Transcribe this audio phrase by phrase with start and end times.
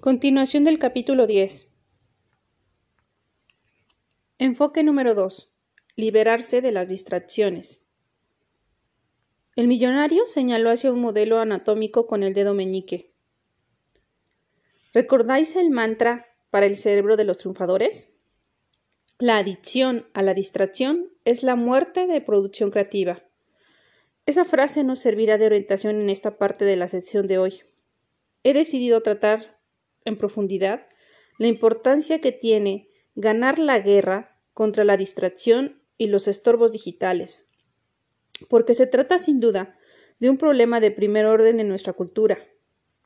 [0.00, 1.68] Continuación del capítulo 10.
[4.38, 5.52] Enfoque número 2.
[5.94, 7.82] Liberarse de las distracciones.
[9.56, 13.12] El millonario señaló hacia un modelo anatómico con el dedo meñique.
[14.94, 18.10] ¿Recordáis el mantra para el cerebro de los triunfadores?
[19.18, 23.22] La adicción a la distracción es la muerte de producción creativa.
[24.24, 27.60] Esa frase nos servirá de orientación en esta parte de la sección de hoy.
[28.44, 29.59] He decidido tratar
[30.04, 30.86] en profundidad
[31.38, 37.48] la importancia que tiene ganar la guerra contra la distracción y los estorbos digitales,
[38.48, 39.78] porque se trata sin duda
[40.18, 42.38] de un problema de primer orden en nuestra cultura.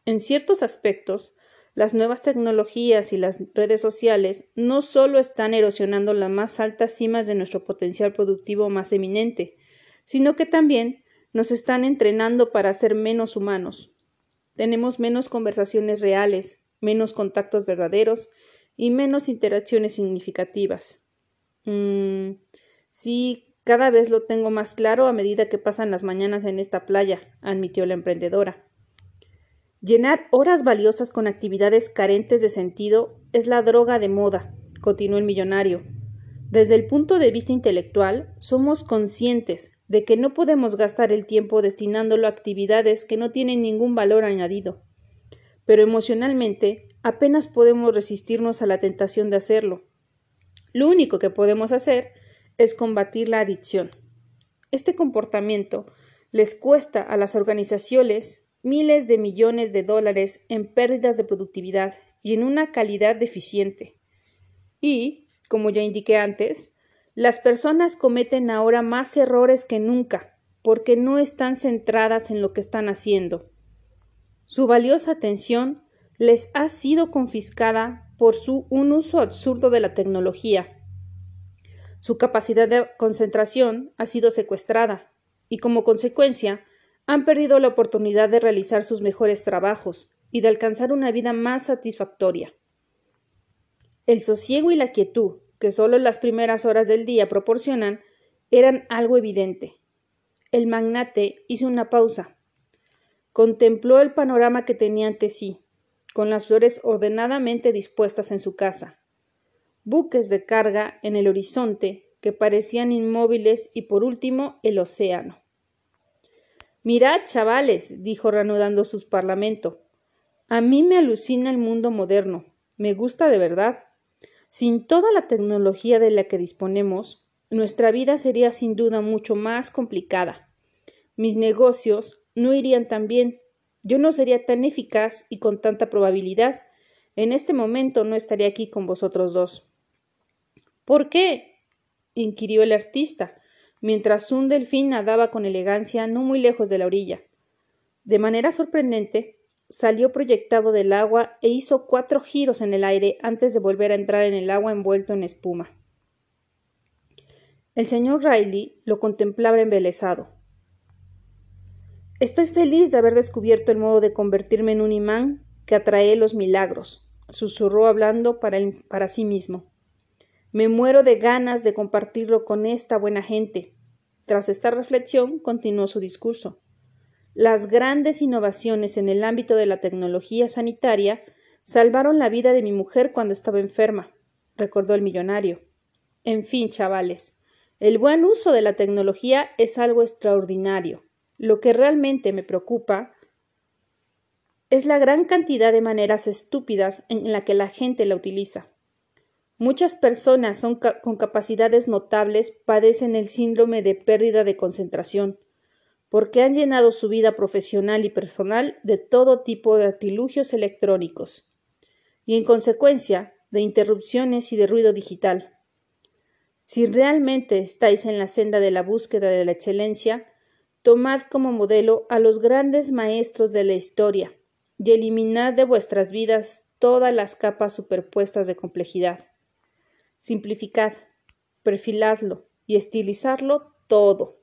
[0.04, 1.34] En ciertos aspectos,
[1.74, 7.26] las nuevas tecnologías y las redes sociales no solo están erosionando las más altas cimas
[7.26, 9.56] de nuestro potencial productivo más eminente,
[10.04, 13.92] sino que también nos están entrenando para ser menos humanos.
[14.54, 18.28] Tenemos menos conversaciones reales, menos contactos verdaderos
[18.76, 21.04] y menos interacciones significativas.
[21.64, 22.32] Mm,
[22.90, 26.84] sí, cada vez lo tengo más claro a medida que pasan las mañanas en esta
[26.84, 28.68] playa, admitió la emprendedora.
[29.80, 35.24] Llenar horas valiosas con actividades carentes de sentido es la droga de moda, continuó el
[35.24, 35.82] millonario.
[36.50, 41.62] Desde el punto de vista intelectual, somos conscientes de que no podemos gastar el tiempo
[41.62, 44.82] destinándolo a actividades que no tienen ningún valor añadido
[45.64, 49.84] pero emocionalmente apenas podemos resistirnos a la tentación de hacerlo.
[50.72, 52.12] Lo único que podemos hacer
[52.58, 53.90] es combatir la adicción.
[54.70, 55.86] Este comportamiento
[56.32, 62.34] les cuesta a las organizaciones miles de millones de dólares en pérdidas de productividad y
[62.34, 64.00] en una calidad deficiente.
[64.80, 66.74] Y, como ya indiqué antes,
[67.14, 72.60] las personas cometen ahora más errores que nunca porque no están centradas en lo que
[72.62, 73.53] están haciendo.
[74.46, 75.82] Su valiosa atención
[76.18, 80.80] les ha sido confiscada por su, un uso absurdo de la tecnología.
[82.00, 85.12] Su capacidad de concentración ha sido secuestrada
[85.48, 86.64] y como consecuencia
[87.06, 91.66] han perdido la oportunidad de realizar sus mejores trabajos y de alcanzar una vida más
[91.66, 92.54] satisfactoria.
[94.06, 98.00] El sosiego y la quietud que solo las primeras horas del día proporcionan
[98.50, 99.76] eran algo evidente.
[100.52, 102.36] El magnate hizo una pausa
[103.34, 105.58] Contempló el panorama que tenía ante sí,
[106.14, 109.00] con las flores ordenadamente dispuestas en su casa,
[109.82, 115.42] buques de carga en el horizonte que parecían inmóviles y por último el océano.
[116.84, 119.82] Mirad, chavales, dijo reanudando su parlamento.
[120.46, 122.44] A mí me alucina el mundo moderno.
[122.76, 123.82] Me gusta de verdad.
[124.48, 129.72] Sin toda la tecnología de la que disponemos, nuestra vida sería sin duda mucho más
[129.72, 130.48] complicada.
[131.16, 133.40] Mis negocios no irían tan bien.
[133.82, 136.62] Yo no sería tan eficaz y con tanta probabilidad.
[137.16, 139.70] En este momento no estaría aquí con vosotros dos.
[140.84, 141.62] ¿Por qué?
[142.14, 143.40] inquirió el artista,
[143.80, 147.22] mientras un delfín nadaba con elegancia no muy lejos de la orilla.
[148.04, 153.54] De manera sorprendente, salió proyectado del agua e hizo cuatro giros en el aire antes
[153.54, 155.76] de volver a entrar en el agua envuelto en espuma.
[157.74, 160.33] El señor Riley lo contemplaba embelesado.
[162.20, 166.34] Estoy feliz de haber descubierto el modo de convertirme en un imán que atrae los
[166.34, 168.58] milagros, susurró hablando para,
[168.88, 169.72] para sí mismo.
[170.52, 173.74] Me muero de ganas de compartirlo con esta buena gente.
[174.26, 176.62] Tras esta reflexión, continuó su discurso.
[177.34, 181.24] Las grandes innovaciones en el ámbito de la tecnología sanitaria
[181.64, 184.14] salvaron la vida de mi mujer cuando estaba enferma,
[184.56, 185.62] recordó el millonario.
[186.22, 187.40] En fin, chavales,
[187.80, 191.02] el buen uso de la tecnología es algo extraordinario.
[191.44, 193.12] Lo que realmente me preocupa
[194.70, 198.70] es la gran cantidad de maneras estúpidas en la que la gente la utiliza.
[199.58, 200.64] Muchas personas
[201.02, 205.38] con capacidades notables padecen el síndrome de pérdida de concentración,
[206.08, 211.52] porque han llenado su vida profesional y personal de todo tipo de artilugios electrónicos,
[212.24, 215.58] y en consecuencia de interrupciones y de ruido digital.
[216.64, 220.26] Si realmente estáis en la senda de la búsqueda de la excelencia,
[220.84, 224.36] Tomad como modelo a los grandes maestros de la historia
[224.76, 229.28] y eliminad de vuestras vidas todas las capas superpuestas de complejidad.
[230.18, 230.92] Simplificad,
[231.62, 234.42] perfiladlo y estilizarlo todo.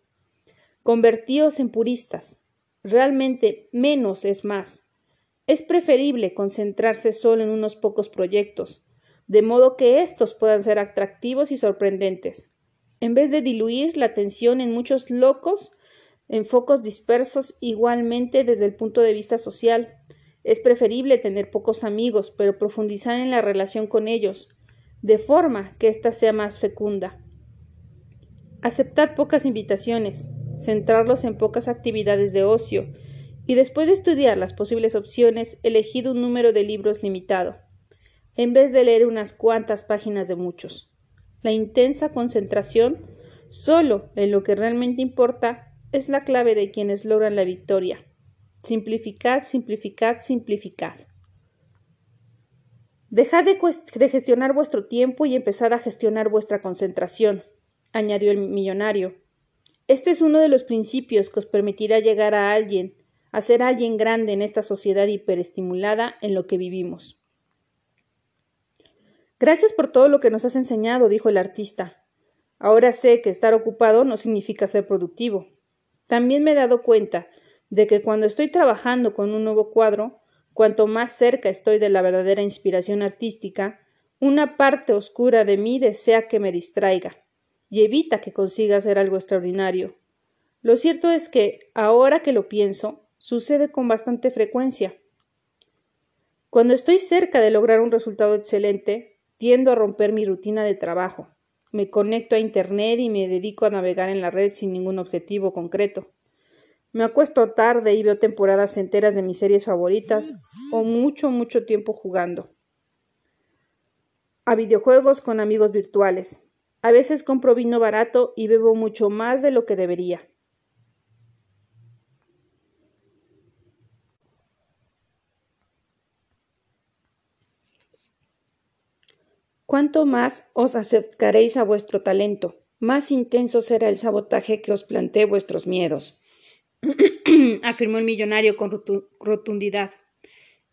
[0.82, 2.42] Convertíos en puristas.
[2.82, 4.90] Realmente menos es más.
[5.46, 8.84] Es preferible concentrarse solo en unos pocos proyectos,
[9.28, 12.52] de modo que éstos puedan ser atractivos y sorprendentes,
[13.00, 15.74] en vez de diluir la atención en muchos locos
[16.32, 19.98] en focos dispersos igualmente desde el punto de vista social,
[20.44, 24.58] Es preferible tener pocos amigos, pero profundizar en la relación con ellos,
[25.04, 27.24] de forma que ésta sea más fecunda.
[28.64, 32.92] Aceptad pocas invitaciones, centrarlos en pocas actividades de ocio,
[33.46, 37.58] y después de estudiar las posibles opciones, elegid un número de libros limitado,
[38.36, 40.92] en vez de leer unas cuantas páginas de muchos.
[41.44, 43.06] La intensa concentración
[43.50, 48.06] solo en lo que realmente importa es la clave de quienes logran la victoria.
[48.64, 50.96] Simplificad, simplificad, simplificad.
[53.10, 53.60] Dejad de,
[53.96, 57.44] de, gestionar vuestro tiempo y empezad a gestionar vuestra concentración,
[57.92, 59.16] añadió el millonario.
[59.88, 62.96] Este es uno de los principios que os permitirá llegar a alguien,
[63.34, 67.22] a ser alguien grande en esta sociedad hiperestimulada en lo que vivimos.
[69.40, 72.06] Gracias por todo lo que nos has enseñado, dijo el artista.
[72.60, 75.48] Ahora sé que estar ocupado no significa ser productivo.
[76.12, 77.30] También me he dado cuenta
[77.70, 80.20] de que cuando estoy trabajando con un nuevo cuadro,
[80.52, 83.80] cuanto más cerca estoy de la verdadera inspiración artística,
[84.20, 87.24] una parte oscura de mí desea que me distraiga
[87.70, 89.96] y evita que consiga hacer algo extraordinario.
[90.62, 95.00] Lo cierto es que, ahora que lo pienso, sucede con bastante frecuencia.
[96.50, 101.30] Cuando estoy cerca de lograr un resultado excelente, tiendo a romper mi rutina de trabajo.
[101.72, 105.54] Me conecto a Internet y me dedico a navegar en la red sin ningún objetivo
[105.54, 106.12] concreto.
[106.92, 110.34] Me acuesto tarde y veo temporadas enteras de mis series favoritas
[110.74, 112.54] o mucho, mucho tiempo jugando.
[114.44, 116.44] A videojuegos con amigos virtuales.
[116.82, 120.31] A veces compro vino barato y bebo mucho más de lo que debería.
[129.72, 135.24] Cuanto más os acercaréis a vuestro talento, más intenso será el sabotaje que os plantee
[135.24, 136.20] vuestros miedos.
[137.64, 138.70] afirmó el millonario con
[139.22, 139.92] rotundidad.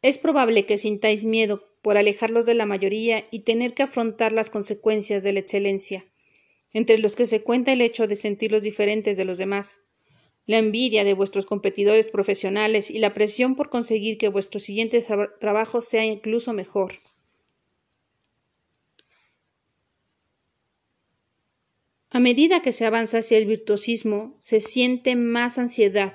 [0.03, 4.51] Es probable que sintáis miedo por alejarlos de la mayoría y tener que afrontar las
[4.51, 6.05] consecuencias de la excelencia,
[6.73, 9.79] entre los que se cuenta el hecho de sentirlos diferentes de los demás,
[10.45, 15.07] la envidia de vuestros competidores profesionales y la presión por conseguir que vuestro siguiente
[15.39, 16.95] trabajo sea incluso mejor.
[22.11, 26.15] A medida que se avanza hacia el virtuosismo, se siente más ansiedad,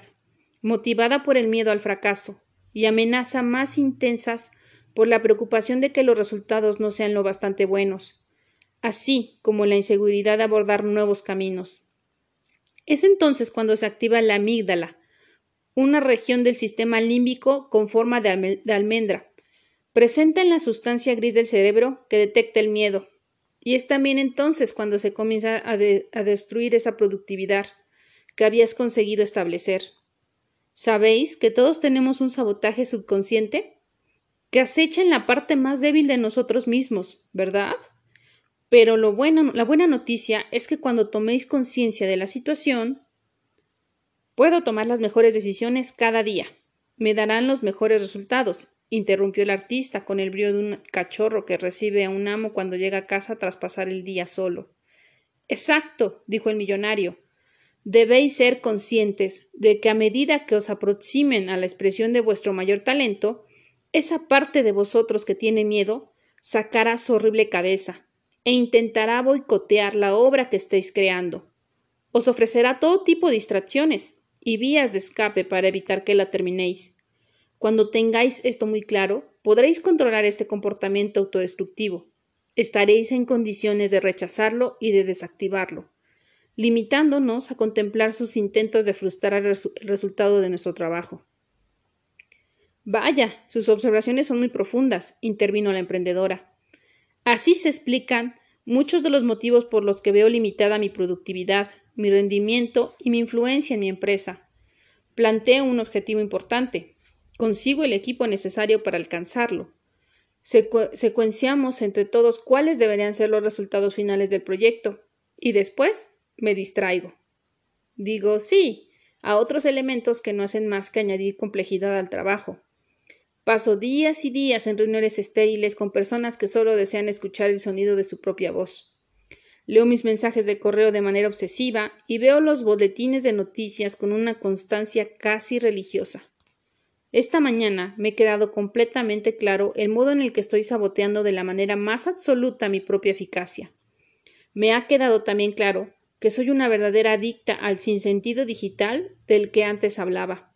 [0.62, 2.42] motivada por el miedo al fracaso,
[2.74, 4.52] y amenaza más intensas
[4.96, 8.26] por la preocupación de que los resultados no sean lo bastante buenos,
[8.82, 11.88] así como la inseguridad de abordar nuevos caminos.
[12.86, 14.98] Es entonces cuando se activa la amígdala,
[15.76, 19.32] una región del sistema límbico con forma de, almendra,
[19.92, 23.08] presente en la sustancia gris del cerebro que detecta el miedo,
[23.66, 27.68] y es también entonces cuando se comienza a, destruir esa productividad
[28.36, 29.84] que habías conseguido establecer.
[30.74, 33.80] ¿Sabéis que todos tenemos un sabotaje subconsciente?
[34.50, 37.74] que acecha en la parte más débil de nosotros mismos, ¿verdad?
[38.70, 43.02] Pero lo bueno, la buena noticia es que cuando toméis conciencia de la situación,
[44.36, 46.46] puedo tomar las mejores decisiones cada día.
[46.98, 51.58] Me darán los mejores resultados interrumpió el artista con el brío de un cachorro que
[51.58, 54.70] recibe a un amo cuando llega a casa tras pasar el día solo.
[55.48, 57.18] Exacto, dijo el millonario.
[57.84, 62.54] Debéis ser conscientes de que a medida que os aproximen a la expresión de vuestro
[62.54, 63.46] mayor talento,
[63.94, 68.06] esa parte de vosotros que tiene miedo sacará su horrible cabeza
[68.46, 71.50] e intentará boicotear la obra que estéis creando.
[72.12, 76.93] Os ofrecerá todo tipo de distracciones y vías de escape para evitar que la terminéis.
[77.64, 82.12] Cuando tengáis esto muy claro, podréis controlar este comportamiento autodestructivo.
[82.58, 85.90] Estaréis en condiciones de rechazarlo y de desactivarlo,
[86.58, 91.26] limitándonos a contemplar sus intentos de frustrar el, resultado de nuestro trabajo.
[92.84, 96.54] Vaya, sus observaciones son muy profundas, intervino la emprendedora.
[97.24, 102.10] Así se explican muchos de los motivos por los que veo limitada mi productividad, mi
[102.10, 104.50] rendimiento y mi influencia en mi empresa.
[105.16, 106.93] Planteo un objetivo importante,
[107.38, 109.74] consigo el equipo necesario para alcanzarlo.
[110.42, 115.02] secuenciamos entre todos cuáles deberían ser los resultados finales del proyecto
[115.40, 117.14] y después me distraigo.
[117.96, 118.90] Digo sí
[119.22, 122.60] a otros elementos que no hacen más que añadir complejidad al trabajo.
[123.46, 127.96] Paso días y días en reuniones estériles con personas que solo desean escuchar el sonido
[127.96, 128.98] de su propia voz.
[129.66, 134.12] Leo mis mensajes de correo de manera obsesiva y veo los boletines de noticias con
[134.12, 136.33] una constancia casi religiosa.
[137.14, 141.32] Esta mañana me he quedado completamente claro el modo en el que estoy saboteando de
[141.32, 143.72] la manera más absoluta mi propia eficacia.
[144.56, 149.64] Me ha quedado también claro que soy una verdadera adicta al sinsentido digital del que
[149.64, 150.56] antes hablaba.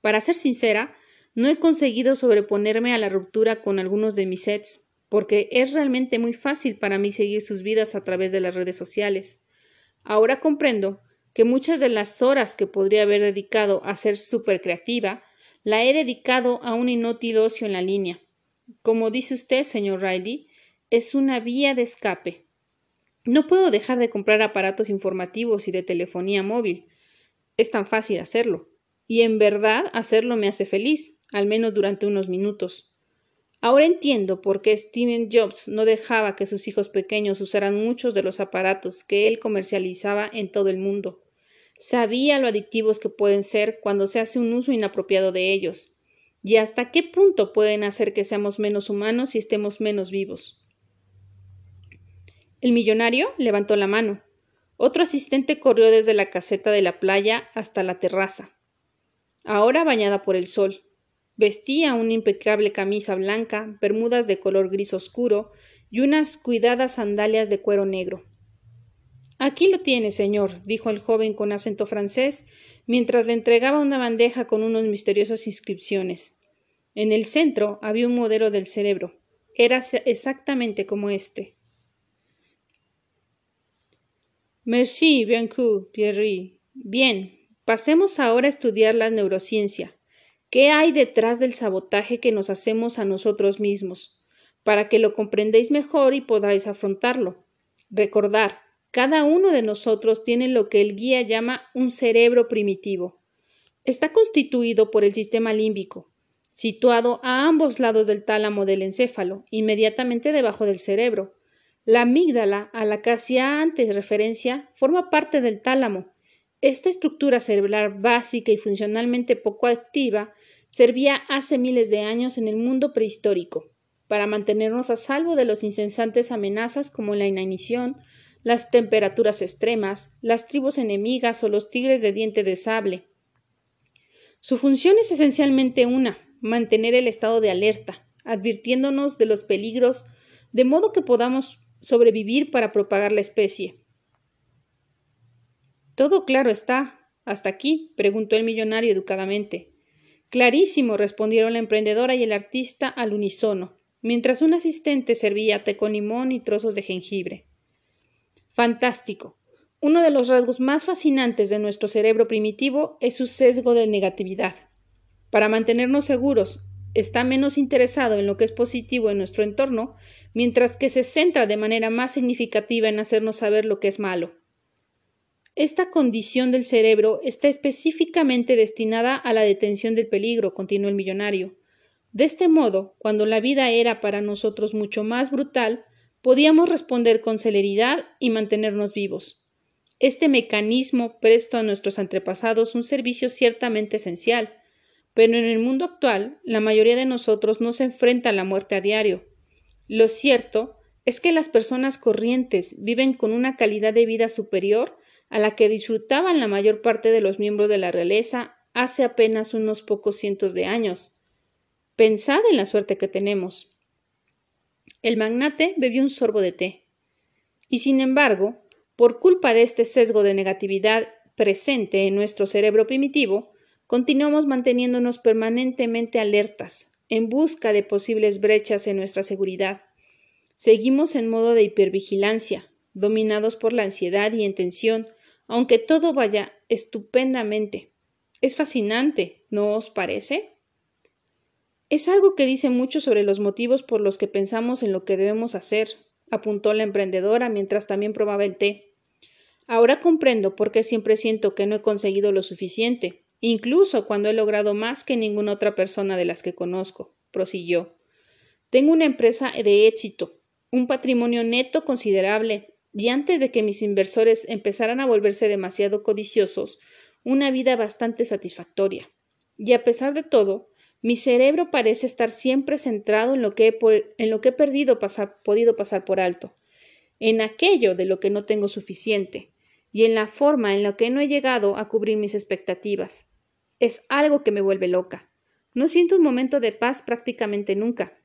[0.00, 0.94] Para ser sincera,
[1.34, 6.20] no he conseguido sobreponerme a la ruptura con algunos de mis sets, porque es realmente
[6.20, 9.44] muy fácil para mí seguir sus vidas a través de las redes sociales.
[10.04, 11.00] Ahora comprendo
[11.34, 15.24] que muchas de las horas que podría haber dedicado a ser súper creativa,
[15.62, 18.20] la he dedicado a un inútil ocio en la línea.
[18.82, 20.48] Como dice usted, señor Riley,
[20.90, 22.44] es una vía de escape.
[23.24, 26.86] No puedo dejar de comprar aparatos informativos y de telefonía móvil.
[27.56, 28.68] Es tan fácil hacerlo.
[29.06, 32.94] Y en verdad hacerlo me hace feliz, al menos durante unos minutos.
[33.60, 38.22] Ahora entiendo por qué Steven Jobs no dejaba que sus hijos pequeños usaran muchos de
[38.22, 41.19] los aparatos que él comercializaba en todo el mundo.
[41.80, 45.94] Sabía lo adictivos que pueden ser cuando se hace un uso inapropiado de ellos,
[46.42, 50.62] y hasta qué punto pueden hacer que seamos menos humanos y estemos menos vivos.
[52.60, 54.22] El millonario levantó la mano.
[54.76, 58.54] Otro asistente corrió desde la caseta de la playa hasta la terraza,
[59.42, 60.84] ahora bañada por el sol.
[61.36, 65.52] Vestía una impecable camisa blanca, bermudas de color gris oscuro
[65.90, 68.29] y unas cuidadas sandalias de cuero negro.
[69.42, 72.44] Aquí lo tiene, señor, dijo el joven con acento francés,
[72.86, 76.38] mientras le entregaba una bandeja con unas misteriosas inscripciones.
[76.94, 79.18] En el centro había un modelo del cerebro.
[79.54, 81.56] Era exactamente como este.
[84.64, 85.26] Merci,
[85.90, 86.58] Pierre.
[86.74, 89.96] Bien, pasemos ahora a estudiar la neurociencia.
[90.50, 94.22] ¿Qué hay detrás del sabotaje que nos hacemos a nosotros mismos?
[94.64, 97.46] Para que lo comprendéis mejor y podáis afrontarlo.
[97.88, 103.20] Recordar, cada uno de nosotros tiene lo que el guía llama un cerebro primitivo.
[103.84, 106.10] Está constituido por el sistema límbico,
[106.52, 111.34] situado a ambos lados del tálamo del encéfalo, inmediatamente debajo del cerebro.
[111.84, 116.12] La amígdala, a la que hacía antes referencia, forma parte del tálamo.
[116.60, 120.34] Esta estructura cerebral básica y funcionalmente poco activa
[120.70, 123.70] servía hace miles de años en el mundo prehistórico,
[124.08, 127.96] para mantenernos a salvo de los incesantes amenazas como la inanición,
[128.42, 133.04] las temperaturas extremas, las tribus enemigas o los tigres de diente de sable.
[134.40, 140.06] Su función es esencialmente una, mantener el estado de alerta, advirtiéndonos de los peligros,
[140.52, 143.80] de modo que podamos sobrevivir para propagar la especie.
[145.94, 146.96] Todo claro está.
[147.26, 149.74] Hasta aquí, preguntó el millonario educadamente.
[150.30, 155.92] Clarísimo, respondieron la emprendedora y el artista al unísono, mientras un asistente servía té con
[155.92, 157.49] limón y trozos de jengibre.
[158.60, 159.38] Fantástico.
[159.80, 164.54] Uno de los rasgos más fascinantes de nuestro cerebro primitivo es su sesgo de negatividad.
[165.30, 169.96] Para mantenernos seguros, está menos interesado en lo que es positivo en nuestro entorno,
[170.34, 174.34] mientras que se centra de manera más significativa en hacernos saber lo que es malo.
[175.54, 181.56] Esta condición del cerebro está específicamente destinada a la detención del peligro, continuó el millonario.
[182.12, 185.86] De este modo, cuando la vida era para nosotros mucho más brutal,
[186.22, 189.46] podíamos responder con celeridad y mantenernos vivos.
[189.98, 194.54] Este mecanismo prestó a nuestros antepasados un servicio ciertamente esencial,
[195.14, 198.76] pero en el mundo actual la mayoría de nosotros no se enfrenta a la muerte
[198.76, 199.24] a diario.
[199.88, 204.96] Lo cierto es que las personas corrientes viven con una calidad de vida superior
[205.28, 209.54] a la que disfrutaban la mayor parte de los miembros de la realeza hace apenas
[209.54, 211.20] unos pocos cientos de años.
[211.96, 213.79] Pensad en la suerte que tenemos.
[215.02, 216.84] El magnate bebió un sorbo de té.
[217.68, 218.62] Y sin embargo,
[218.96, 223.52] por culpa de este sesgo de negatividad presente en nuestro cerebro primitivo,
[223.86, 229.82] continuamos manteniéndonos permanentemente alertas, en busca de posibles brechas en nuestra seguridad.
[230.56, 235.08] Seguimos en modo de hipervigilancia, dominados por la ansiedad y intención,
[235.46, 237.90] aunque todo vaya estupendamente.
[238.40, 240.56] Es fascinante, ¿no os parece?
[241.90, 245.16] Es algo que dice mucho sobre los motivos por los que pensamos en lo que
[245.16, 245.88] debemos hacer,
[246.30, 248.94] apuntó la emprendedora mientras también probaba el té.
[249.66, 254.32] Ahora comprendo por qué siempre siento que no he conseguido lo suficiente, incluso cuando he
[254.32, 257.96] logrado más que ninguna otra persona de las que conozco, prosiguió.
[258.70, 264.48] Tengo una empresa de éxito, un patrimonio neto considerable y antes de que mis inversores
[264.48, 266.78] empezaran a volverse demasiado codiciosos,
[267.24, 269.10] una vida bastante satisfactoria.
[269.56, 270.69] Y a pesar de todo,
[271.02, 273.78] mi cerebro parece estar siempre centrado en lo que he,
[274.18, 274.98] en perdido
[275.42, 276.54] podido pasar por alto,
[277.18, 279.52] en aquello de lo que no tengo suficiente,
[279.92, 283.26] y en la forma en la que no he llegado a cubrir mis expectativas.
[283.78, 285.30] Es algo que me vuelve loca.
[285.72, 288.18] No siento un momento de paz prácticamente nunca.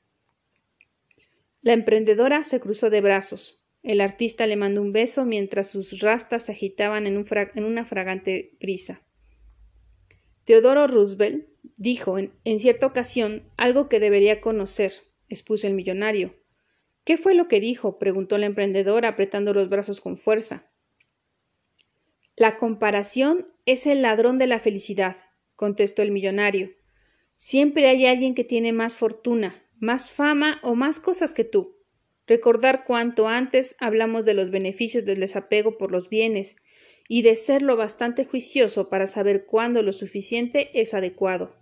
[1.62, 6.46] La emprendedora se cruzó de brazos, el artista le mandó un beso mientras sus rastas
[6.46, 7.24] se agitaban en,
[7.64, 9.04] una fragante brisa.
[10.44, 11.48] Teodoro Roosevelt
[11.78, 14.92] dijo en, cierta ocasión algo que debería conocer,
[15.30, 16.36] expuso el millonario.
[17.04, 18.00] ¿Qué fue lo que dijo?
[18.00, 20.72] preguntó la emprendedora apretando los brazos con fuerza.
[22.36, 25.18] La comparación es el ladrón de la felicidad,
[25.56, 26.72] contestó el millonario.
[27.36, 31.78] Siempre hay alguien que tiene más fortuna, más fama o más cosas que tú.
[32.28, 36.56] Recordar cuanto antes hablamos de los beneficios del desapego por los bienes
[37.08, 41.56] y de ser lo bastante juicioso para saber cuándo lo suficiente es adecuado.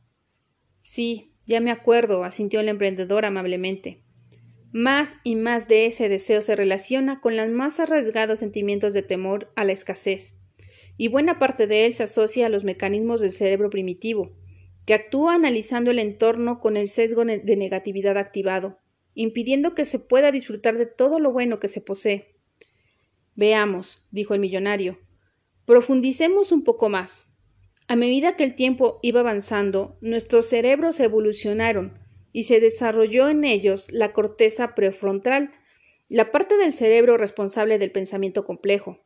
[0.80, 4.02] Sí, ya me acuerdo, asintió el emprendedor amablemente.
[4.72, 9.52] Más y más de ese deseo se relaciona con los más arriesgados sentimientos de temor
[9.56, 10.40] a la escasez,
[10.98, 14.36] y buena parte de él se asocia a los mecanismos del cerebro primitivo,
[14.86, 18.80] que actúa analizando el entorno con el sesgo de negatividad activado,
[19.14, 22.36] impidiendo que se pueda disfrutar de todo lo bueno que se posee.
[23.36, 25.00] Veamos, dijo el millonario,
[25.66, 27.28] profundicemos un poco más.
[27.88, 32.00] A medida que el tiempo iba avanzando, nuestros cerebros evolucionaron
[32.32, 35.52] y se desarrolló en ellos la corteza prefrontal,
[36.10, 39.00] la parte del cerebro responsable del pensamiento complejo.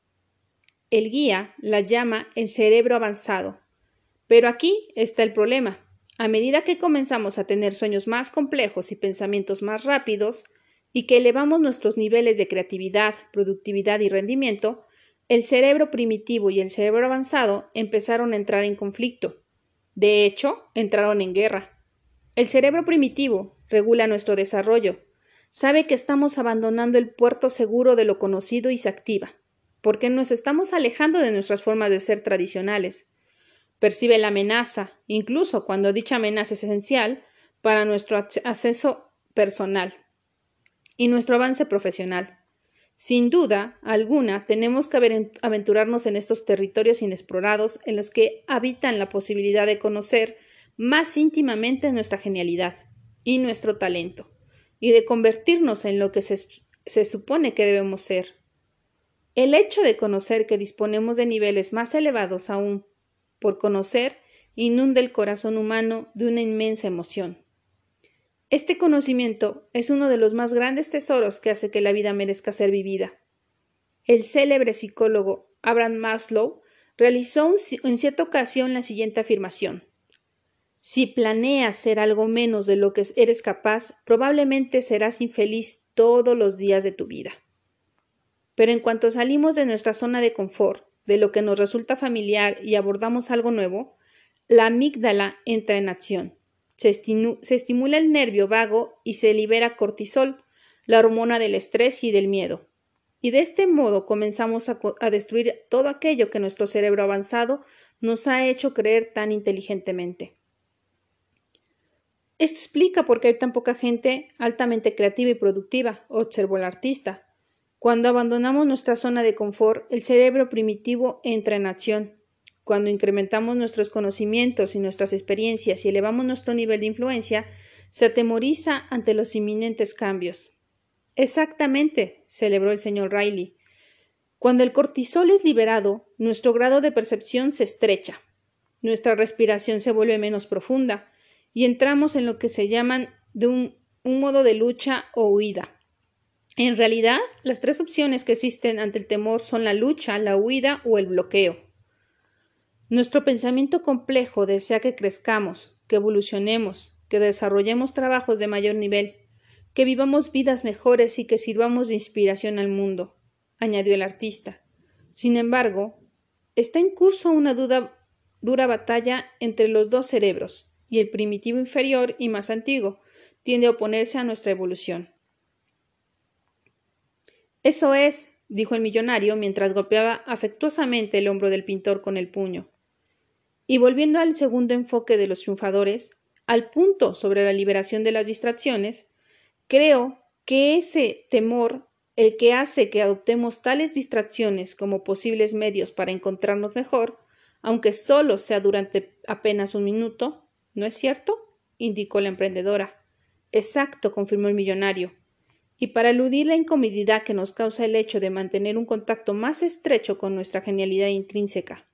[0.89, 3.59] El guía la llama el cerebro avanzado.
[4.27, 5.85] Pero aquí está el problema.
[6.17, 10.45] A medida que comenzamos a tener sueños más complejos y pensamientos más rápidos,
[10.93, 14.86] y que elevamos nuestros niveles de creatividad, productividad y rendimiento,
[15.29, 19.43] el cerebro primitivo y el cerebro avanzado empezaron a entrar en conflicto.
[19.95, 21.77] De hecho, entraron en guerra.
[22.35, 25.01] El cerebro primitivo regula nuestro desarrollo,
[25.51, 29.33] sabe que estamos abandonando el puerto seguro de lo conocido y se activa,
[29.81, 33.07] porque nos estamos alejando de nuestras formas de ser tradicionales.
[33.79, 37.23] Percibe la amenaza, incluso cuando dicha amenaza es esencial
[37.61, 39.93] para nuestro acceso personal
[40.95, 42.36] y nuestro avance profesional.
[42.99, 49.07] Sin duda alguna, tenemos que aventurarnos en estos territorios inexplorados en los que habitan la
[49.07, 50.37] posibilidad de conocer
[50.77, 52.87] más íntimamente nuestra genialidad
[53.23, 54.31] y nuestro talento,
[54.79, 56.37] y de convertirnos en lo que se,
[56.87, 58.33] se supone que debemos ser.
[59.35, 62.87] El hecho de conocer que disponemos de niveles más elevados aún
[63.37, 64.17] por conocer,
[64.55, 67.45] inunda el corazón humano de una inmensa emoción.
[68.49, 72.53] Este conocimiento es uno de los más grandes tesoros que hace que la vida merezca
[72.53, 73.19] ser vivida.
[74.05, 76.61] El célebre psicólogo Abraham Maslow
[76.97, 79.83] realizó en cierta ocasión la siguiente afirmación.
[80.79, 86.57] Si planeas ser algo menos de lo que eres capaz, probablemente serás infeliz todos los
[86.57, 87.31] días de tu vida.
[88.55, 92.59] Pero en cuanto salimos de nuestra zona de confort, de lo que nos resulta familiar
[92.63, 93.97] y abordamos algo nuevo,
[94.47, 96.36] la amígdala entra en acción.
[96.77, 100.43] Se, estimula el nervio vago y se libera cortisol,
[100.85, 102.67] la hormona del estrés y del miedo.
[103.19, 107.63] Y de este modo comenzamos a, a destruir todo aquello que nuestro cerebro avanzado
[107.99, 110.37] nos ha hecho creer tan inteligentemente.
[112.37, 117.25] Esto explica por qué hay tan poca gente altamente creativa y productiva, observó el artista.
[117.79, 122.16] Cuando abandonamos nuestra zona de confort, el cerebro primitivo entra en acción.
[122.67, 127.45] Cuando incrementamos nuestros conocimientos y nuestras experiencias y elevamos nuestro nivel de influencia,
[127.91, 130.49] se atemoriza ante los inminentes cambios.
[131.15, 133.55] Exactamente, celebró el señor Riley.
[134.37, 138.19] Cuando el cortisol es liberado, nuestro grado de percepción se estrecha,
[138.81, 141.09] nuestra respiración se vuelve menos profunda
[141.53, 145.79] y entramos en lo que se llaman de un, un modo de lucha o huida.
[146.57, 150.81] En realidad, las tres opciones que existen ante el temor son la lucha, la huida
[150.83, 151.66] o el bloqueo.
[152.89, 159.17] Nuestro pensamiento complejo desea que crezcamos, que evolucionemos, que desarrollemos trabajos de mayor nivel,
[159.73, 163.17] que vivamos vidas mejores y que sirvamos de inspiración al mundo,
[163.59, 164.63] añadió el artista.
[165.13, 165.99] Sin embargo,
[166.55, 172.29] está en curso una dura batalla entre los dos cerebros, y el primitivo inferior y
[172.29, 173.01] más antiguo
[173.43, 175.13] tiende a oponerse a nuestra evolución.
[177.63, 182.71] Eso es, dijo el millonario mientras golpeaba afectuosamente el hombro del pintor con el puño.
[183.67, 186.11] Y volviendo al segundo enfoque de los triunfadores,
[186.45, 189.09] al punto sobre la liberación de las distracciones,
[189.67, 196.11] creo que ese temor el que hace que adoptemos tales distracciones como posibles medios para
[196.11, 197.19] encontrarnos mejor,
[197.61, 201.37] aunque solo sea durante apenas un minuto, ¿no es cierto?
[201.77, 203.05] indicó la emprendedora.
[203.51, 205.13] Exacto, confirmó el millonario
[205.77, 209.61] y para eludir la incomodidad que nos causa el hecho de mantener un contacto más
[209.61, 211.86] estrecho con nuestra genialidad intrínseca.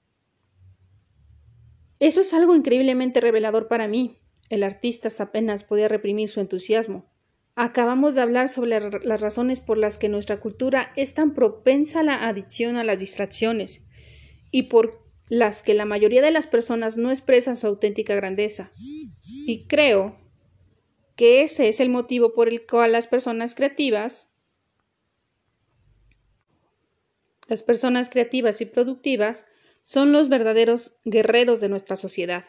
[2.04, 4.20] Eso es algo increíblemente revelador para mí.
[4.50, 7.10] El artista apenas podía reprimir su entusiasmo.
[7.56, 12.04] Acabamos de hablar sobre las razones por las que nuestra cultura es tan propensa a
[12.04, 13.86] la adicción a las distracciones
[14.52, 18.74] y por las que la mayoría de las personas no expresan su auténtica grandeza.
[19.48, 20.20] Y creo
[21.16, 24.30] que ese es el motivo por el cual las personas creativas
[27.48, 29.46] las personas creativas y productivas
[29.84, 32.46] son los verdaderos guerreros de nuestra sociedad.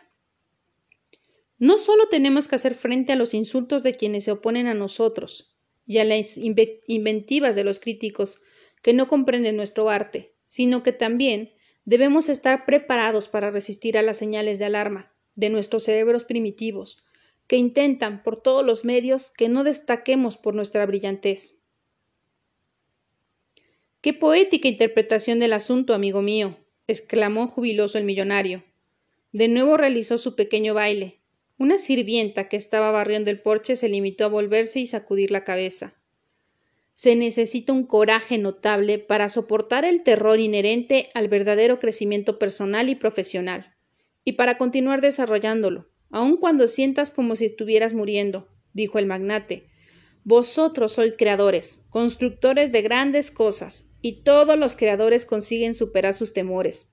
[1.59, 5.55] No solo tenemos que hacer frente a los insultos de quienes se oponen a nosotros
[5.87, 8.41] y a las inventivas de los críticos
[8.83, 11.53] que no comprenden nuestro arte, sino que también
[11.85, 17.03] debemos estar preparados para resistir a las señales de alarma de nuestros cerebros primitivos,
[17.49, 21.59] que intentan por todos los medios que no destaquemos por nuestra brillantez.
[24.01, 28.65] Qué poética interpretación del asunto, amigo mío, exclamó jubiloso el millonario.
[29.33, 31.21] De nuevo realizó su pequeño baile.
[31.59, 35.95] Una sirvienta que estaba barriendo el porche se limitó a volverse y sacudir la cabeza.
[36.93, 42.95] Se necesita un coraje notable para soportar el terror inherente al verdadero crecimiento personal y
[42.95, 43.75] profesional,
[44.25, 49.67] y para continuar desarrollándolo, aun cuando sientas como si estuvieras muriendo, dijo el magnate.
[50.25, 56.91] Vosotros sois creadores, constructores de grandes cosas, y todos los creadores consiguen superar sus temores,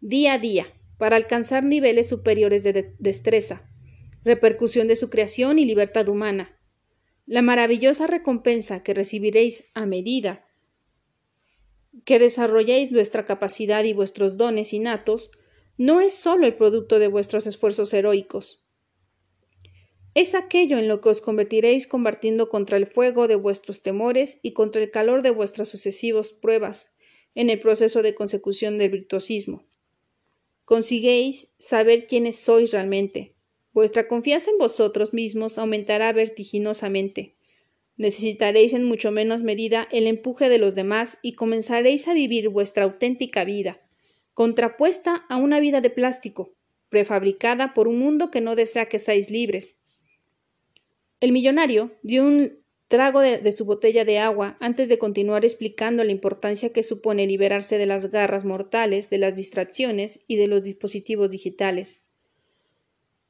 [0.00, 0.66] día a día,
[0.98, 3.68] para alcanzar niveles superiores de destreza,
[4.22, 6.58] repercusión de su creación y libertad humana.
[7.26, 10.44] La maravillosa recompensa que recibiréis a medida
[12.04, 15.30] que desarrolléis vuestra capacidad y vuestros dones innatos
[15.76, 18.63] no es sólo el producto de vuestros esfuerzos heroicos.
[20.14, 24.52] Es aquello en lo que os convertiréis combatiendo contra el fuego de vuestros temores y
[24.52, 26.94] contra el calor de vuestras sucesivas pruebas
[27.34, 29.64] en el proceso de consecución del virtuosismo.
[30.64, 33.34] Consiguéis saber quiénes sois realmente,
[33.74, 37.34] Vuestra confianza en vosotros mismos aumentará vertiginosamente.
[37.96, 42.84] Necesitaréis en mucho menos medida el empuje de los demás y comenzaréis a vivir vuestra
[42.84, 43.80] auténtica vida,
[44.32, 46.54] contrapuesta a una vida de plástico,
[46.88, 49.80] prefabricada por un mundo que no desea que seáis libres.
[51.24, 56.12] El millonario dio un trago de, su botella de agua antes de continuar explicando la
[56.12, 61.30] importancia que supone liberarse de las garras mortales, de las distracciones y de los dispositivos
[61.30, 62.04] digitales.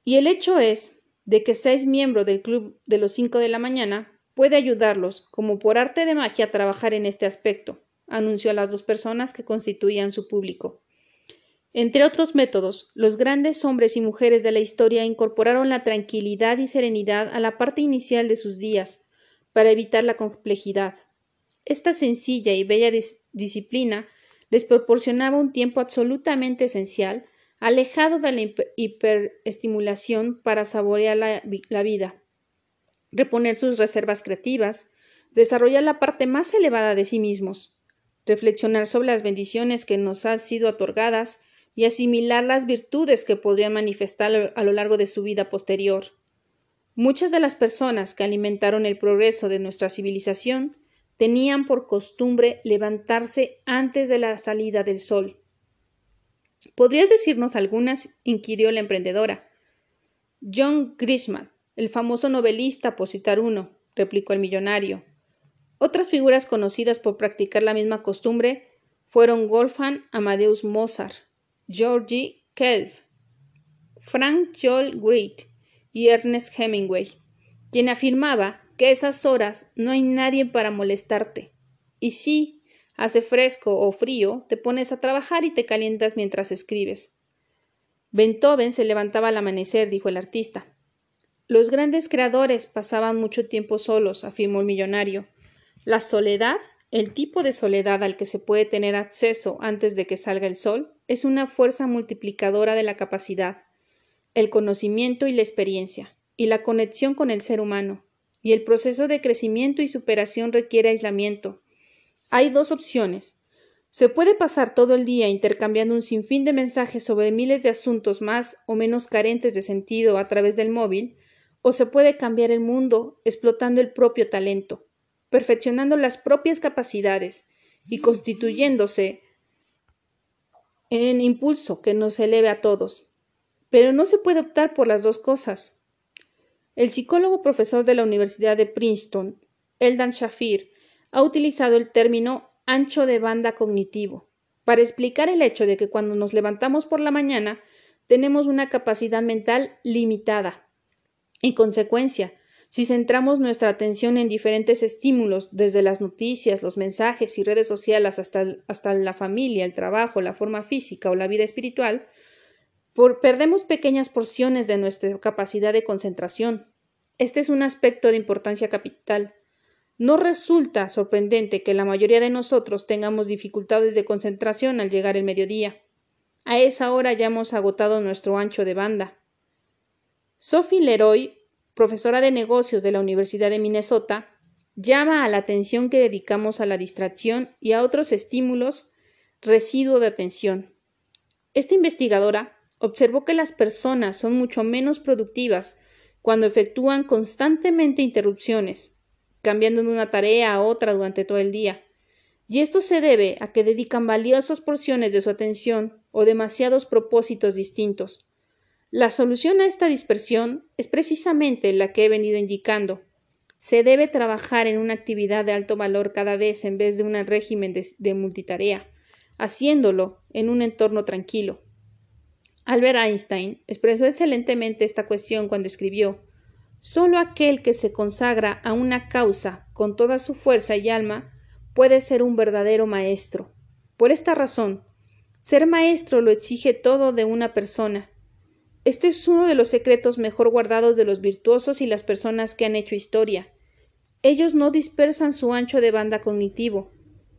[0.02, 3.60] Y el hecho es de que seáis miembro del club de los cinco de la
[3.60, 7.78] mañana puede ayudarlos, como por arte de magia, a trabajar en este aspecto,
[8.08, 10.82] anunció a las dos personas que constituían su público.
[11.76, 16.68] Entre otros métodos, los grandes hombres y mujeres de la historia incorporaron la tranquilidad y
[16.68, 19.04] serenidad a la parte inicial de sus días,
[19.52, 20.94] para evitar la complejidad.
[21.64, 22.92] Esta sencilla y bella
[23.32, 24.06] disciplina
[24.50, 27.26] les proporcionaba un tiempo absolutamente esencial
[27.58, 32.22] alejado de la hiperestimulación para saborear la, la vida,
[33.10, 34.92] reponer sus reservas creativas,
[35.32, 37.80] desarrollar la parte más elevada de sí mismos,
[38.26, 41.40] reflexionar sobre las bendiciones que nos han sido otorgadas
[41.74, 46.04] y asimilar las virtudes que podrían manifestar a lo largo de su vida posterior.
[46.94, 50.76] Muchas de las personas que alimentaron el progreso de nuestra civilización
[51.16, 55.44] tenían por costumbre levantarse antes de la salida del sol,
[56.74, 58.08] ¿Podrías decirnos algunas?
[58.24, 59.48] inquirió la emprendedora.
[60.40, 65.04] John Grisham, el famoso novelista, por citar uno, replicó el millonario.
[65.78, 68.68] Otras figuras conocidas por practicar la misma costumbre
[69.06, 71.14] fueron Wolfgang Amadeus Mozart,
[71.68, 72.90] Georgie Kelv,
[74.00, 75.42] Frank Joel Great
[75.92, 77.08] y Ernest Hemingway,
[77.70, 81.52] quien afirmaba que esas horas no hay nadie para molestarte.
[82.00, 82.64] Y sí,
[82.96, 87.12] Hace fresco o frío, te pones a trabajar y te calientas mientras escribes.
[88.12, 90.72] Beethoven se levantaba al amanecer, dijo el artista.
[91.48, 95.26] Los grandes creadores pasaban mucho tiempo solos, afirmó el millonario.
[95.84, 96.56] La soledad,
[96.90, 100.56] el tipo de soledad al que se puede tener acceso antes de que salga el
[100.56, 103.64] sol, es una fuerza multiplicadora de la capacidad,
[104.34, 108.04] el conocimiento y la experiencia, y la conexión con el ser humano,
[108.42, 111.62] y el proceso de crecimiento y superación requiere aislamiento,
[112.30, 113.38] hay dos opciones.
[113.90, 118.22] Se puede pasar todo el día intercambiando un sinfín de mensajes sobre miles de asuntos
[118.22, 121.16] más o menos carentes de sentido a través del móvil,
[121.62, 124.83] o se puede cambiar el mundo explotando el propio talento,
[125.34, 127.48] perfeccionando las propias capacidades
[127.88, 129.24] y constituyéndose
[130.90, 133.08] en impulso que nos eleve a todos.
[133.68, 135.80] Pero no se puede optar por las dos cosas.
[136.76, 139.44] El psicólogo profesor de la Universidad de Princeton,
[139.80, 140.70] Eldan Shafir,
[141.10, 144.30] ha utilizado el término ancho de banda cognitivo
[144.62, 147.60] para explicar el hecho de que cuando nos levantamos por la mañana
[148.06, 150.70] tenemos una capacidad mental limitada.
[151.42, 152.32] En consecuencia,
[152.74, 158.18] Si centramos nuestra atención en diferentes estímulos, desde las noticias, los mensajes y redes sociales
[158.18, 162.08] hasta, hasta la familia, el trabajo, la forma física o la vida espiritual,
[163.22, 166.66] perdemos pequeñas porciones de nuestra capacidad de concentración.
[167.18, 169.36] Este es un aspecto de importancia capital.
[169.96, 175.22] No resulta sorprendente que la mayoría de nosotros tengamos dificultades de concentración al llegar el
[175.22, 175.80] mediodía.
[176.44, 179.22] A esa hora ya hemos agotado nuestro ancho de banda.
[180.38, 181.38] Sophie Leroy
[181.74, 184.30] profesora de negocios de la Universidad de Minnesota,
[184.76, 188.92] llama a la atención que dedicamos a la distracción y a otros estímulos
[189.40, 190.74] residuo de atención.
[191.52, 195.76] Esta investigadora observó que las personas son mucho menos productivas
[196.22, 198.94] cuando efectúan constantemente interrupciones,
[199.42, 201.84] cambiando de una tarea a otra durante todo el día.
[202.48, 207.54] Y esto se debe a que dedican valiosas porciones de su atención o demasiados propósitos
[207.54, 208.26] distintos,
[208.90, 213.02] la solución a esta dispersión es precisamente la que he venido indicando.
[213.56, 217.14] Se debe trabajar en una actividad de alto valor cada vez en vez de un
[217.26, 218.88] régimen de, multitarea,
[219.36, 221.62] haciéndolo en un entorno tranquilo.
[222.66, 226.22] Albert Einstein expresó excelentemente esta cuestión cuando escribió
[226.80, 231.32] Solo aquel que se consagra a una causa con toda su fuerza y alma
[231.74, 233.52] puede ser un verdadero maestro.
[233.96, 234.84] Por esta razón,
[235.40, 238.10] ser maestro lo exige todo de una persona,
[238.84, 242.66] este es uno de los secretos mejor guardados de los virtuosos y las personas que
[242.66, 243.52] han hecho historia.
[244.22, 246.92] Ellos no dispersan su ancho de banda cognitivo,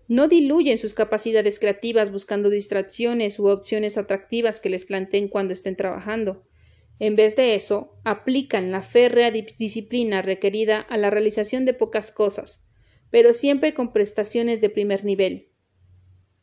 [0.07, 5.75] no diluyen sus capacidades creativas buscando distracciones u opciones atractivas que les planteen cuando estén
[5.75, 6.43] trabajando.
[6.99, 12.63] En vez de eso, aplican la férrea disciplina requerida a la realización de pocas cosas,
[13.09, 15.49] pero siempre con prestaciones de primer nivel.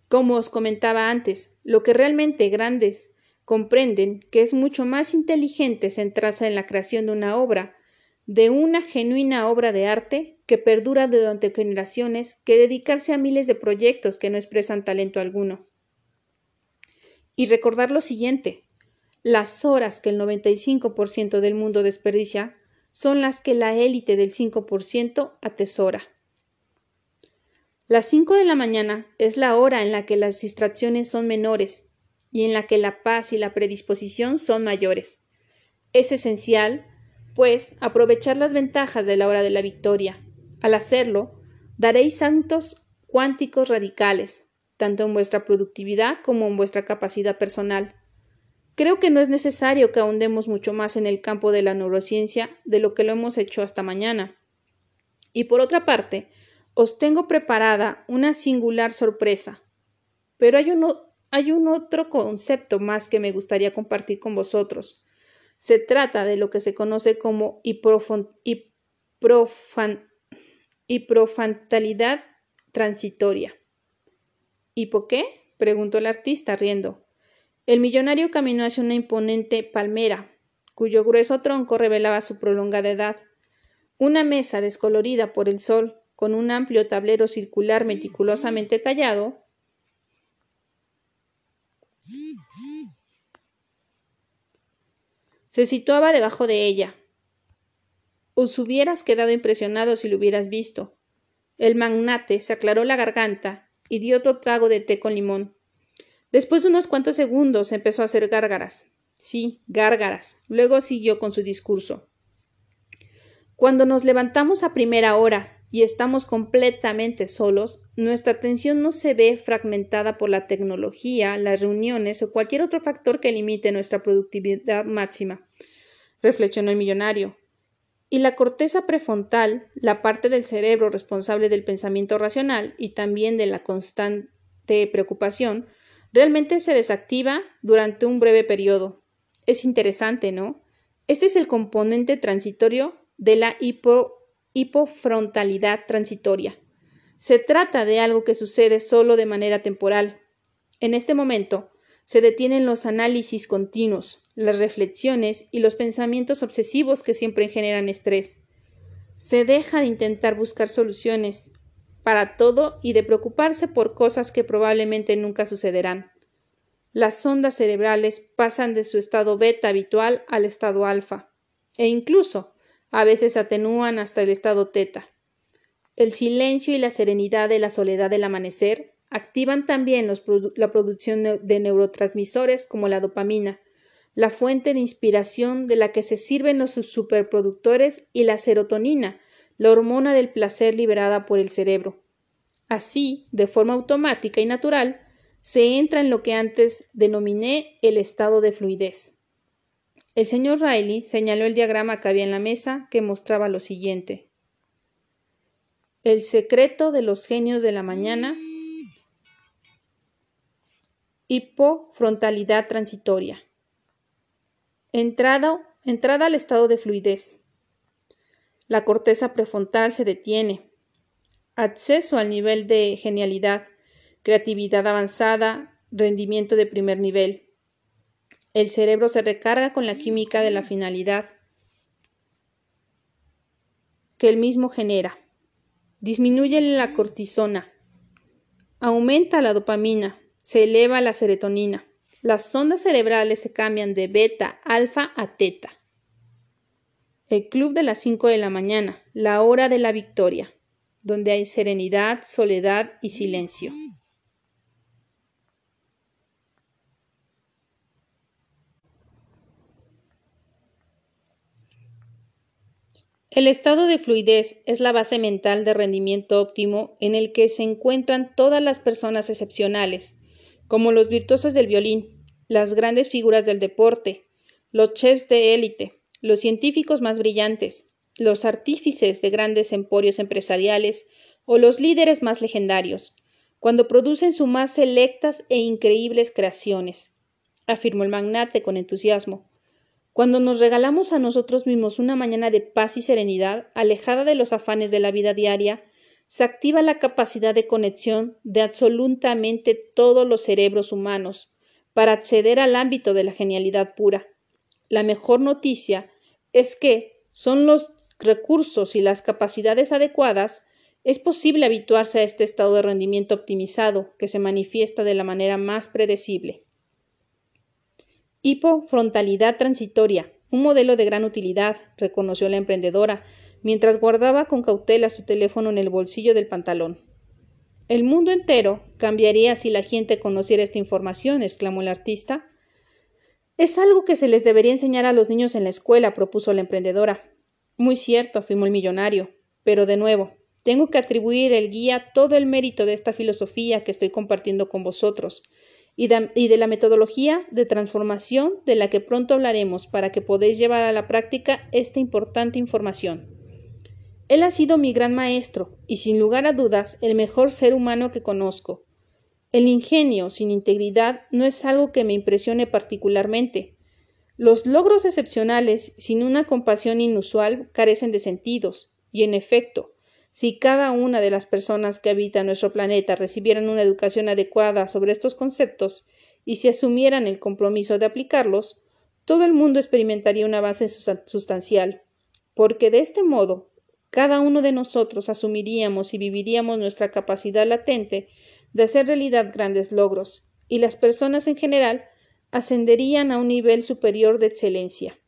[0.08, 3.11] Como os comentaba antes, lo que realmente grandes
[3.52, 7.76] comprenden que es mucho más inteligente centrarse en la creación de una obra,
[8.24, 13.54] de una genuina obra de arte que perdura durante generaciones, que dedicarse a miles de
[13.54, 15.66] proyectos que no expresan talento alguno.
[17.36, 18.64] Y recordar lo siguiente,
[19.22, 22.56] las horas que el 95% del mundo desperdicia
[22.90, 26.04] son las que la élite del 5% atesora.
[27.86, 31.91] Las 5 de la mañana es la hora en la que las distracciones son menores
[32.32, 35.26] y en la que la paz y la predisposición son mayores.
[35.92, 36.86] Es esencial,
[37.34, 40.24] pues, aprovechar las ventajas de la hora de la victoria.
[40.62, 41.34] Al hacerlo,
[41.76, 47.94] daréis santos cuánticos radicales, tanto en vuestra productividad como en vuestra capacidad personal.
[48.74, 52.50] Creo que no es necesario que ahondemos mucho más en el campo de la neurociencia
[52.64, 54.38] de lo que lo hemos hecho hasta mañana.
[55.34, 56.28] Y por otra parte,
[56.72, 59.62] os tengo preparada una singular sorpresa.
[60.38, 65.02] Pero hay uno hay un otro concepto más que me gustaría compartir con vosotros.
[65.56, 67.62] Se trata de lo que se conoce como
[70.86, 72.24] hiprofantalidad
[72.70, 73.58] transitoria.
[74.74, 75.24] ¿Y por qué?
[75.56, 77.06] preguntó el artista riendo.
[77.64, 80.36] El millonario caminó hacia una imponente palmera,
[80.74, 83.16] cuyo grueso tronco revelaba su prolongada edad.
[83.96, 89.41] Una mesa descolorida por el sol, con un amplio tablero circular meticulosamente tallado,
[95.48, 96.96] Se situaba debajo de ella.
[98.34, 100.96] Os hubieras quedado impresionado si lo hubieras visto.
[101.58, 105.54] El magnate se aclaró la garganta y dio otro trago de té con limón.
[106.32, 108.86] Después de unos cuantos segundos empezó a hacer gárgaras.
[109.12, 110.38] Sí, gárgaras.
[110.48, 112.08] Luego siguió con su discurso.
[113.54, 119.38] Cuando nos levantamos a primera hora y estamos completamente solos, nuestra atención no se ve
[119.38, 125.48] fragmentada por la tecnología, las reuniones o cualquier otro factor que limite nuestra productividad máxima,
[126.20, 127.38] reflexionó el millonario.
[128.10, 133.46] Y la corteza prefrontal, la parte del cerebro responsable del pensamiento racional y también de
[133.46, 135.68] la constante preocupación,
[136.12, 139.02] realmente se desactiva durante un breve periodo.
[139.46, 140.60] Es interesante, ¿no?
[141.08, 144.21] Este es el componente transitorio de la hipo
[144.52, 146.58] hipofrontalidad transitoria.
[147.18, 150.20] Se trata de algo que sucede solo de manera temporal.
[150.80, 151.70] En este momento,
[152.04, 158.40] se detienen los análisis continuos, las reflexiones y los pensamientos obsesivos que siempre generan estrés.
[159.14, 161.52] Se deja de intentar buscar soluciones
[162.02, 166.10] para todo y de preocuparse por cosas que probablemente nunca sucederán.
[166.92, 171.30] Las ondas cerebrales pasan de su estado beta habitual al estado alfa,
[171.78, 172.51] e incluso
[172.92, 175.08] a veces atenúan hasta el estado teta.
[175.96, 180.08] El silencio y la serenidad de la soledad del amanecer activan también
[180.56, 183.60] la producción de neurotransmisores como la dopamina,
[184.14, 189.20] la fuente de inspiración de la que se sirven los superproductores y la serotonina,
[189.56, 192.02] la hormona del placer liberada por el cerebro.
[192.68, 195.00] Así, de forma automática y natural,
[195.40, 199.18] se entra en lo que antes denominé el estado de fluidez.
[200.14, 204.28] El señor Riley señaló el diagrama que había en la mesa que mostraba lo siguiente.
[206.04, 208.36] El secreto de los genios de la mañana.
[211.28, 213.42] Hipofrontalidad transitoria.
[214.92, 217.40] Entrada, entrada al estado de fluidez.
[218.68, 220.70] La corteza prefrontal se detiene.
[221.54, 223.68] Acceso al nivel de genialidad
[224.22, 227.48] creatividad avanzada, rendimiento de primer nivel.
[228.54, 231.30] El cerebro se recarga con la química de la finalidad
[234.18, 235.18] que el mismo genera.
[235.98, 237.72] Disminuye la cortisona.
[238.78, 240.20] Aumenta la dopamina.
[240.40, 241.88] Se eleva la serotonina.
[242.20, 245.70] Las ondas cerebrales se cambian de beta, alfa a teta.
[247.28, 250.54] El club de las 5 de la mañana, la hora de la victoria,
[251.02, 253.72] donde hay serenidad, soledad y silencio.
[263.34, 267.62] El estado de fluidez es la base mental de rendimiento óptimo en el que se
[267.62, 270.18] encuentran todas las personas excepcionales,
[270.68, 274.26] como los virtuosos del violín, las grandes figuras del deporte,
[274.70, 281.06] los chefs de élite, los científicos más brillantes, los artífices de grandes emporios empresariales
[281.46, 283.16] o los líderes más legendarios,
[283.60, 287.16] cuando producen sus más selectas e increíbles creaciones,
[287.66, 289.50] afirmó el magnate con entusiasmo.
[290.12, 294.52] Cuando nos regalamos a nosotros mismos una mañana de paz y serenidad, alejada de los
[294.52, 295.84] afanes de la vida diaria,
[296.26, 301.54] se activa la capacidad de conexión de absolutamente todos los cerebros humanos
[301.94, 304.26] para acceder al ámbito de la genialidad pura.
[304.88, 306.10] La mejor noticia
[306.52, 310.64] es que son los recursos y las capacidades adecuadas,
[311.04, 315.56] es posible habituarse a este estado de rendimiento optimizado que se manifiesta de la manera
[315.56, 316.64] más predecible.
[318.44, 323.24] Hipofrontalidad transitoria, un modelo de gran utilidad, reconoció la emprendedora,
[323.62, 326.98] mientras guardaba con cautela su teléfono en el bolsillo del pantalón.
[327.86, 332.50] El mundo entero cambiaría si la gente conociera esta información, exclamó el artista.
[333.58, 336.62] Es algo que se les debería enseñar a los niños en la escuela, propuso la
[336.62, 337.32] emprendedora.
[337.76, 339.30] Muy cierto, afirmó el millonario.
[339.62, 340.32] Pero de nuevo,
[340.64, 344.82] tengo que atribuir el guía todo el mérito de esta filosofía que estoy compartiendo con
[344.82, 345.44] vosotros
[345.94, 350.82] y de, la metodología de transformación de la que pronto hablaremos para que podáis llevar
[350.82, 353.28] a la práctica esta importante información.
[354.28, 358.10] Él ha sido mi gran maestro y sin lugar a dudas el mejor ser humano
[358.10, 358.84] que conozco.
[359.52, 363.76] El ingenio sin integridad no es algo que me impresione particularmente.
[364.38, 369.91] Los logros excepcionales sin una compasión inusual carecen de sentidos, y en efecto,
[370.32, 375.12] si cada una de las personas que habitan nuestro planeta recibieran una educación adecuada sobre
[375.12, 376.08] estos conceptos
[376.44, 378.80] y si asumieran el compromiso de aplicarlos,
[379.24, 382.02] todo el mundo experimentaría un avance sustancial,
[382.54, 383.70] porque de este modo
[384.10, 388.28] cada uno de nosotros asumiríamos y viviríamos nuestra capacidad latente
[388.72, 392.04] de hacer realidad grandes logros, y las personas en general
[392.50, 395.18] ascenderían a un nivel superior de excelencia.